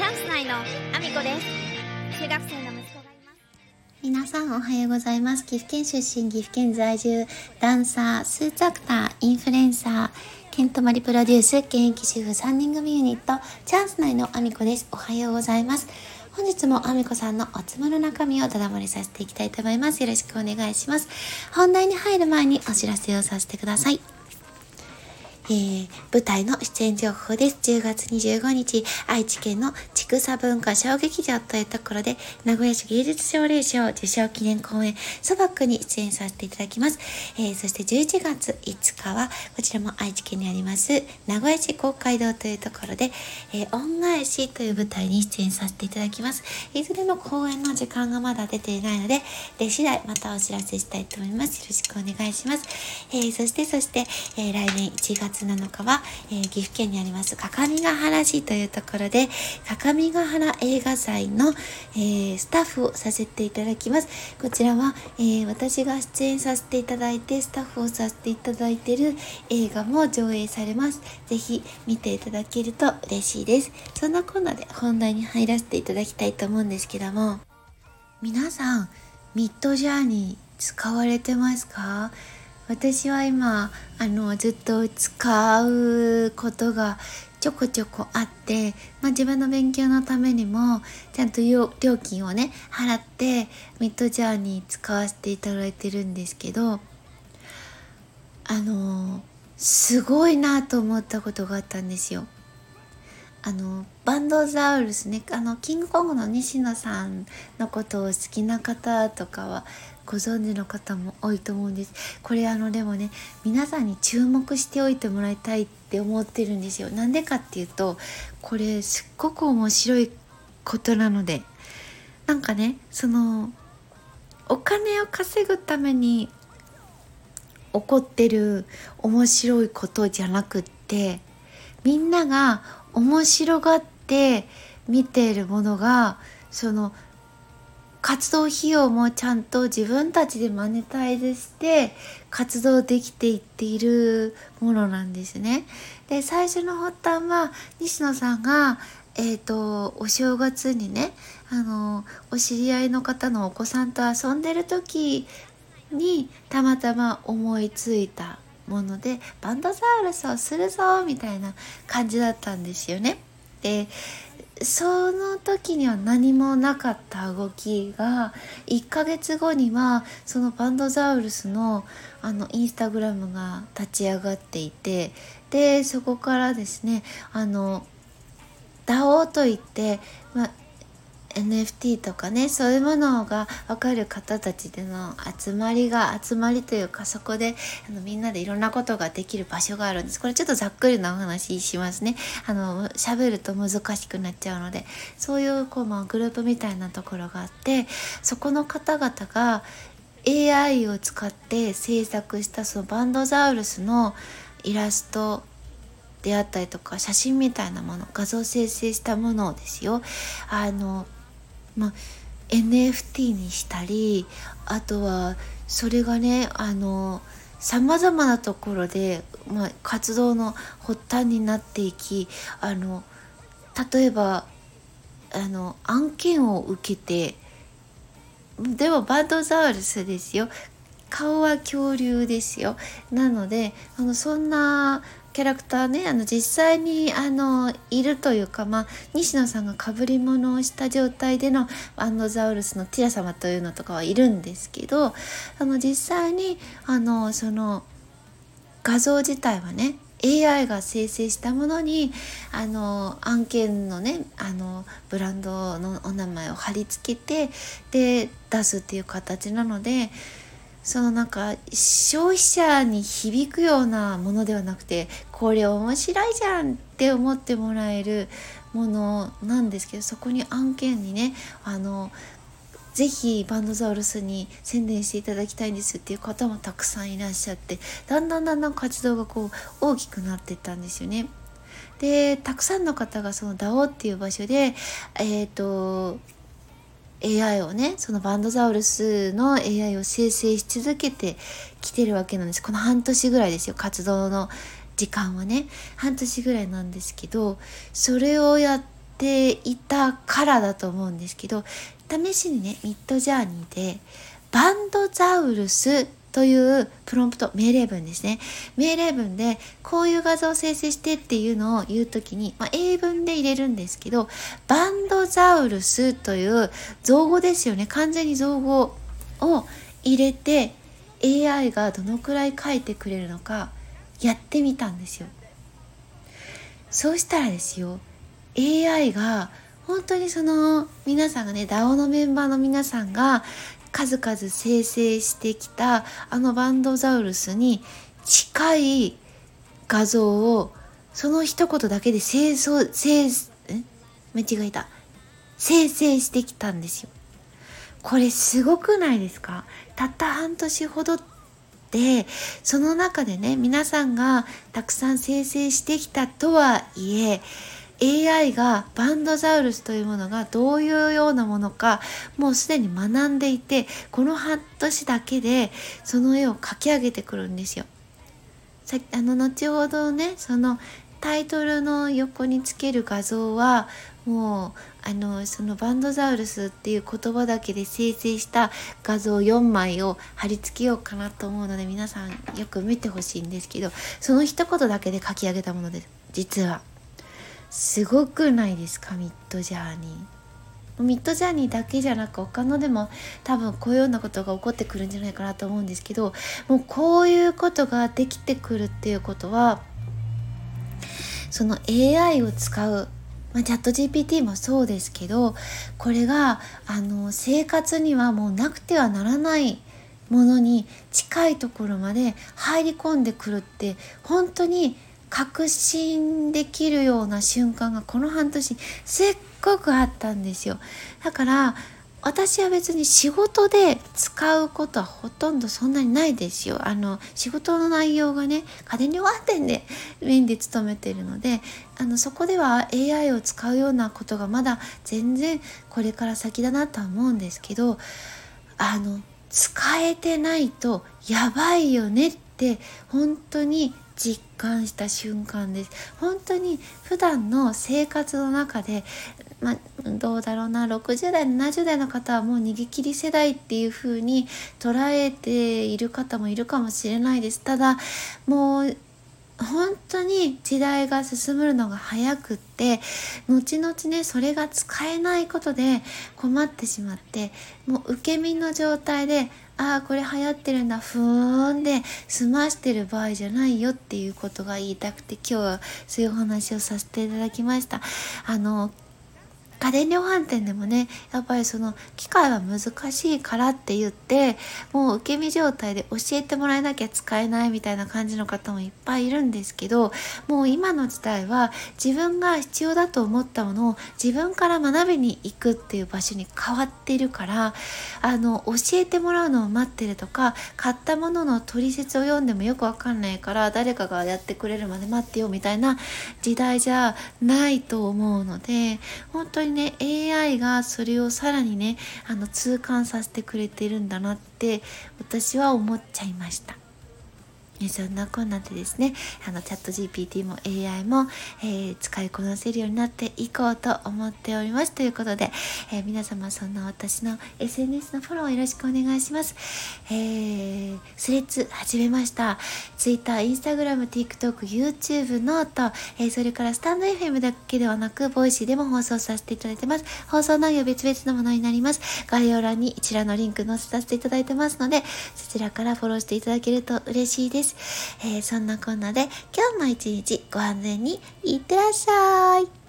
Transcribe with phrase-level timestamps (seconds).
[0.00, 5.44] チャンス内のアミコです中学生の息子がいます皆さんおはようございます。
[5.44, 7.26] 岐阜県出身、岐阜県在住、
[7.60, 10.10] ダンサー、スーツアクター、インフルエンサー、
[10.50, 14.88] ケントマリプロデュース、現役主婦3人組ユニット、チャンス内のアミコです。
[14.90, 15.86] おはようございます。
[16.32, 20.02] 本日もアミコさんのおつむの中身をただ漏れさせていきたいと思います。
[20.02, 21.10] よろしくお願いします。
[21.54, 24.00] 本題に入る前にお知らせをさせてください。
[25.50, 27.58] えー、舞台の出演情報です。
[27.60, 37.00] 10月25日、愛知県の畜佐文化小劇場というところで、名古屋市芸術奨励賞受賞記念公演、ソバックに出演させていただきます。
[37.36, 43.10] えー、そして11月5日は、こちらも愛知県にあります、名古屋市公会堂というところで、
[43.52, 46.44] えー、恩返しという舞台に出演させていただきます。
[46.74, 49.20] いずれの公演の時間がまだ出ていないので、
[49.58, 51.58] で次第またお知らせしたいと思います。
[51.58, 52.62] よろしくお願いします。
[53.10, 59.28] えー、そして、そして、え来年1月7日は、えー、岐阜県にあります各務原市というところで
[59.68, 61.50] 各務原映画祭の、
[61.94, 64.08] えー、スタッフをさせていただきます。
[64.40, 69.14] こちらは、えー、私が出演させていただいてスタッフをさせていただいている
[69.48, 71.00] 映画も上映されます。
[71.26, 73.72] ぜひ見ていただけると嬉しいです。
[73.94, 77.40] そんなこんなで本題に入らせていただきたいと思うんですけども
[78.22, 78.88] 皆さん
[79.34, 82.10] ミッドジャーニー使われてますか？
[82.70, 86.98] 私は今あのずっと使うことが
[87.40, 90.80] ちょこちょこあって、まあ、自分の勉強のためにも
[91.12, 93.48] ちゃんと料金をね払って
[93.80, 96.78] ミッドジャーニー使わせていただいてるんですけど
[98.44, 99.20] あの
[99.56, 102.28] すごいなと思ったことがあったんですよ。
[103.42, 107.26] あのバンドザウルスねあのキングコングの西野さん
[107.58, 109.64] のことを好きな方とかは
[110.10, 112.18] ご存知の方も多いと思うんです。
[112.24, 113.10] これあのでもね
[113.44, 116.90] 皆さんに注目しておいてもらいたいって思ってるんですよ。
[116.90, 117.96] なんでかっていうと
[118.42, 120.10] これすっごく面白い
[120.64, 121.42] ことなので
[122.26, 123.52] なんかねその
[124.48, 126.28] お金を稼ぐために
[127.72, 128.64] 起こってる
[128.98, 131.20] 面白いことじゃなくって
[131.84, 132.62] みんなが
[132.94, 134.48] 面白がって
[134.88, 136.18] 見ているものが
[136.50, 136.92] その
[138.10, 141.92] 活動費用もちゃんと自分たちでマネタイズして
[142.28, 145.64] 活動できていっているものなんですね。
[146.08, 148.80] で最初の発端は西野さんが
[149.14, 151.12] えーと、お正月にね
[151.50, 155.28] あのお知り合いの方のお子さんと遊んでる時
[155.92, 161.54] にたまたま思いついたものでバンドサウルスをするぞみたいな
[161.86, 163.18] 感じだったんですよね。
[163.62, 163.86] で
[164.62, 168.34] その時には何もなかった動きが
[168.66, 171.84] 1ヶ月後にはそのバンドザウルスの
[172.20, 175.12] あのインスタグラムが立ち上がっていて
[175.48, 177.86] でそこからですねあの
[178.84, 179.98] DAO といって、
[180.34, 180.50] まあ、
[181.34, 187.54] NFT とかねそういうものが分かる方たちでの集まりが集まりというかそこで
[187.88, 190.20] あのみんなでいろんなことができる場所があるんです。
[190.20, 192.16] これちょっとざっくりなお話しますね。
[192.46, 194.84] あの喋ると難しくなっちゃうので。
[195.18, 197.86] そういうこう、まあ、グループみたいなところがあって
[198.22, 199.62] そこの方々が
[200.26, 204.14] AI を使って制作したそのバンドザウルスの
[204.64, 205.42] イラスト
[206.22, 210.02] であったりとか写真みたいなもの画像生成したものですよ。
[210.50, 211.06] あの
[211.76, 211.92] まあ、
[212.48, 214.26] NFT にしたり
[214.66, 215.36] あとは
[215.66, 217.22] それがねあの
[217.58, 222.26] さまざまなところで、まあ、活動の発端になっていき
[222.60, 223.04] あの
[223.92, 224.46] 例えば
[225.32, 227.36] あの案件を受けて
[228.58, 230.48] でもバンドザウルスですよ。
[231.08, 232.76] 顔は恐竜ですよ。
[233.10, 245.14] なのであのそんなキャラクターねあの実際にあのいるというか、まあ、西野さんがかぶり物をした状態でのアンドザウルスのティラ様というのとかはいるんですけど
[245.58, 247.84] あの実際にあのその
[248.82, 252.12] 画像自体はね AI が生成したものに
[252.52, 257.50] あの案件のねあのブランドのお名前を貼り付けて
[257.90, 260.10] で出すっていう形なので
[260.82, 268.28] そのなんか消費者に響くようなものではなくてこれ面白いじゃんって思ってもらえる
[268.72, 271.34] ものなんですけどそこに案件にね
[271.64, 272.10] あの
[272.94, 279.50] ぜひバンドザウルスに宣伝していただきたいんですっていう方もたくさんいらっしゃってだんだんだんだん活動がこう
[279.80, 281.26] 大きくなっていったんですよね。
[281.98, 284.74] でたくさんの方がその DAO っていう場所で
[285.14, 286.18] えっ、ー、と
[287.24, 291.36] AI をねそのバンドザウルスの AI を生成し続けて
[291.80, 292.62] きてるわけなんです。
[292.62, 293.74] この半年ぐらいですよ。
[293.76, 294.48] 活動の
[294.96, 295.66] 時間はね。
[295.96, 297.58] 半年ぐらいなんですけど
[297.92, 298.82] それをやっ
[299.18, 301.64] ていたからだと思うんですけど
[302.10, 303.98] 試しにねミッドジャーニーで
[304.50, 308.38] バンドザウルスというプロンプト命令文ですね。
[308.76, 314.28] 命令文でこういう画像を生成してっていうのを言う時に、まあ、英文で入れるんですけど
[314.68, 316.70] バンドザウルスという
[317.02, 317.86] 造語ですよね。
[317.86, 318.96] 完全に造語
[319.40, 319.66] を
[320.02, 320.72] 入れて
[321.22, 323.70] AI がどのくらい書いてくれるのか
[324.20, 325.26] やってみたんですよ。
[326.90, 328.00] そうしたらですよ
[328.58, 329.50] AI が
[329.86, 333.44] 本当にその皆さんがね DAO のメンバーの皆さんが
[333.92, 337.82] 数々生成してきたあのバンドザウルスに
[338.24, 339.16] 近い
[339.88, 340.72] 画像を
[341.12, 343.28] その一言だけで生成生
[344.34, 344.86] 間違えた。
[345.58, 347.10] 生成してきたんですよ。
[348.02, 349.64] これすごくないですか？
[349.96, 351.18] たった半年ほど
[351.90, 352.26] で
[352.62, 357.40] その中でね皆さんがたくさん生成してきたとはいえ
[358.02, 362.00] AI がバンドザウルスというものがどういうようなものか
[362.38, 365.70] もうすでに学んでいてこの半年だけで
[366.04, 367.84] その絵を描き上げてくるんですよ。
[368.84, 370.78] さあの後ほどねその
[371.20, 373.88] タイトルの横につける画像は
[374.26, 374.74] も
[375.04, 378.70] うあのそのバンドザウルスっていう言葉だけで生成した
[379.02, 386.82] 画像4枚を貼り付けようかなと思うので皆さんよく見てほしいんですけどその一言だけで書き上げたものです実は
[387.70, 390.40] すごくないですかミッドジャーニー。
[391.02, 393.08] ミッドジャーニーだけじゃなく他のでも
[393.42, 396.34] 多分こういうようなことが起こってくるんじゃないかなと思うんですけど
[396.68, 399.80] もうこういうことができてくるっていうことは
[401.50, 403.08] その AI を使う
[403.52, 405.56] まあ、チャット GPT もそうですけど
[405.98, 409.82] これがあの生活にはもうなくてはならない
[410.28, 414.96] ものに近いところまで入り込んでくるって本当に
[415.30, 420.78] 確信できるような瞬間がこの半年すっごくあったんですよ
[421.24, 421.74] だから
[422.22, 426.86] 私は別に仕事で使うことはほとんどそんなにないですよ。
[426.86, 429.84] あの仕事の内容がね家電量販店で
[430.20, 431.60] メインで勤めているので
[431.98, 437.96] あのそこでは AI を使うようなことがまだ全然これから先だなとは思うんですけど
[438.76, 442.78] あの使えてないとやばいよねって
[443.08, 445.90] 本当に実感した瞬間です。
[446.20, 449.02] 本当に普段の生活の中で
[449.60, 457.60] ま、どうだろうな60代70代の方はもう逃げ切り世代っていう風に捉えている方もいるかもしれないです。
[457.60, 457.98] ただ
[458.46, 458.96] もう
[459.64, 463.00] 本当に時代が進むのが早くって
[463.48, 466.00] 後々ねそれが使えないことで
[466.36, 467.52] 困ってしまって
[467.86, 478.00] もう受け身の状態でああこれ流行ってるんだふーんで済ましてる場合じゃないよっていうことが言いたくて今日はそういうお話をさせていただきました。
[478.46, 478.90] あの
[479.80, 482.80] 家電量販店でもねやっぱりその機械は難
[483.10, 484.56] しいからって言って
[484.92, 490.12] もう受け身状態で教えてもらえなきゃ使えないみたいな感じの方もいっぱいいるんですけど
[490.48, 491.72] もう今の時代は
[492.02, 497.74] 自分が必要だと思ったものを自分から学びに行くっていう場所に変わっているから
[498.20, 505.98] あの教えてもらうのを待ってるとか買ったものの取説を読んでもよくわかんないから誰かがやってくれるまで待ってよみたいな
[506.42, 508.98] 時代じゃないと思うので
[509.32, 511.96] 本当ににね AI がそれをさらにね
[512.26, 514.82] あの痛感させてくれてるんだなって
[515.18, 516.76] 私は思っちゃいました。
[517.82, 519.14] えそんなこんなでですね、
[519.48, 521.26] あのチャット GPT も AI も、
[521.62, 524.92] えー、使いこなせるようになっていこうと思っております。
[524.92, 525.50] ということで、
[525.92, 529.54] えー、皆様そんな私の SNS のフォローよろしくお願いします。
[530.10, 532.58] えー、スレッズ始めました。
[532.98, 540.04] Twitter、Instagram、TikTok、YouTube、 note、えー、それからスタンド FM だけではなく、 Voicy でも放送させていただいてます。
[540.28, 542.00] 放送内容別々のものになります。
[542.26, 545.02] 概要欄に一覧のリンク載せさせていただいてますので、
[545.34, 547.69] そちらからフォローしていただけると嬉しいです。
[548.24, 549.24] えー、そんなこんなで
[549.54, 552.79] 今日も一日ご安全にいってらっしゃい。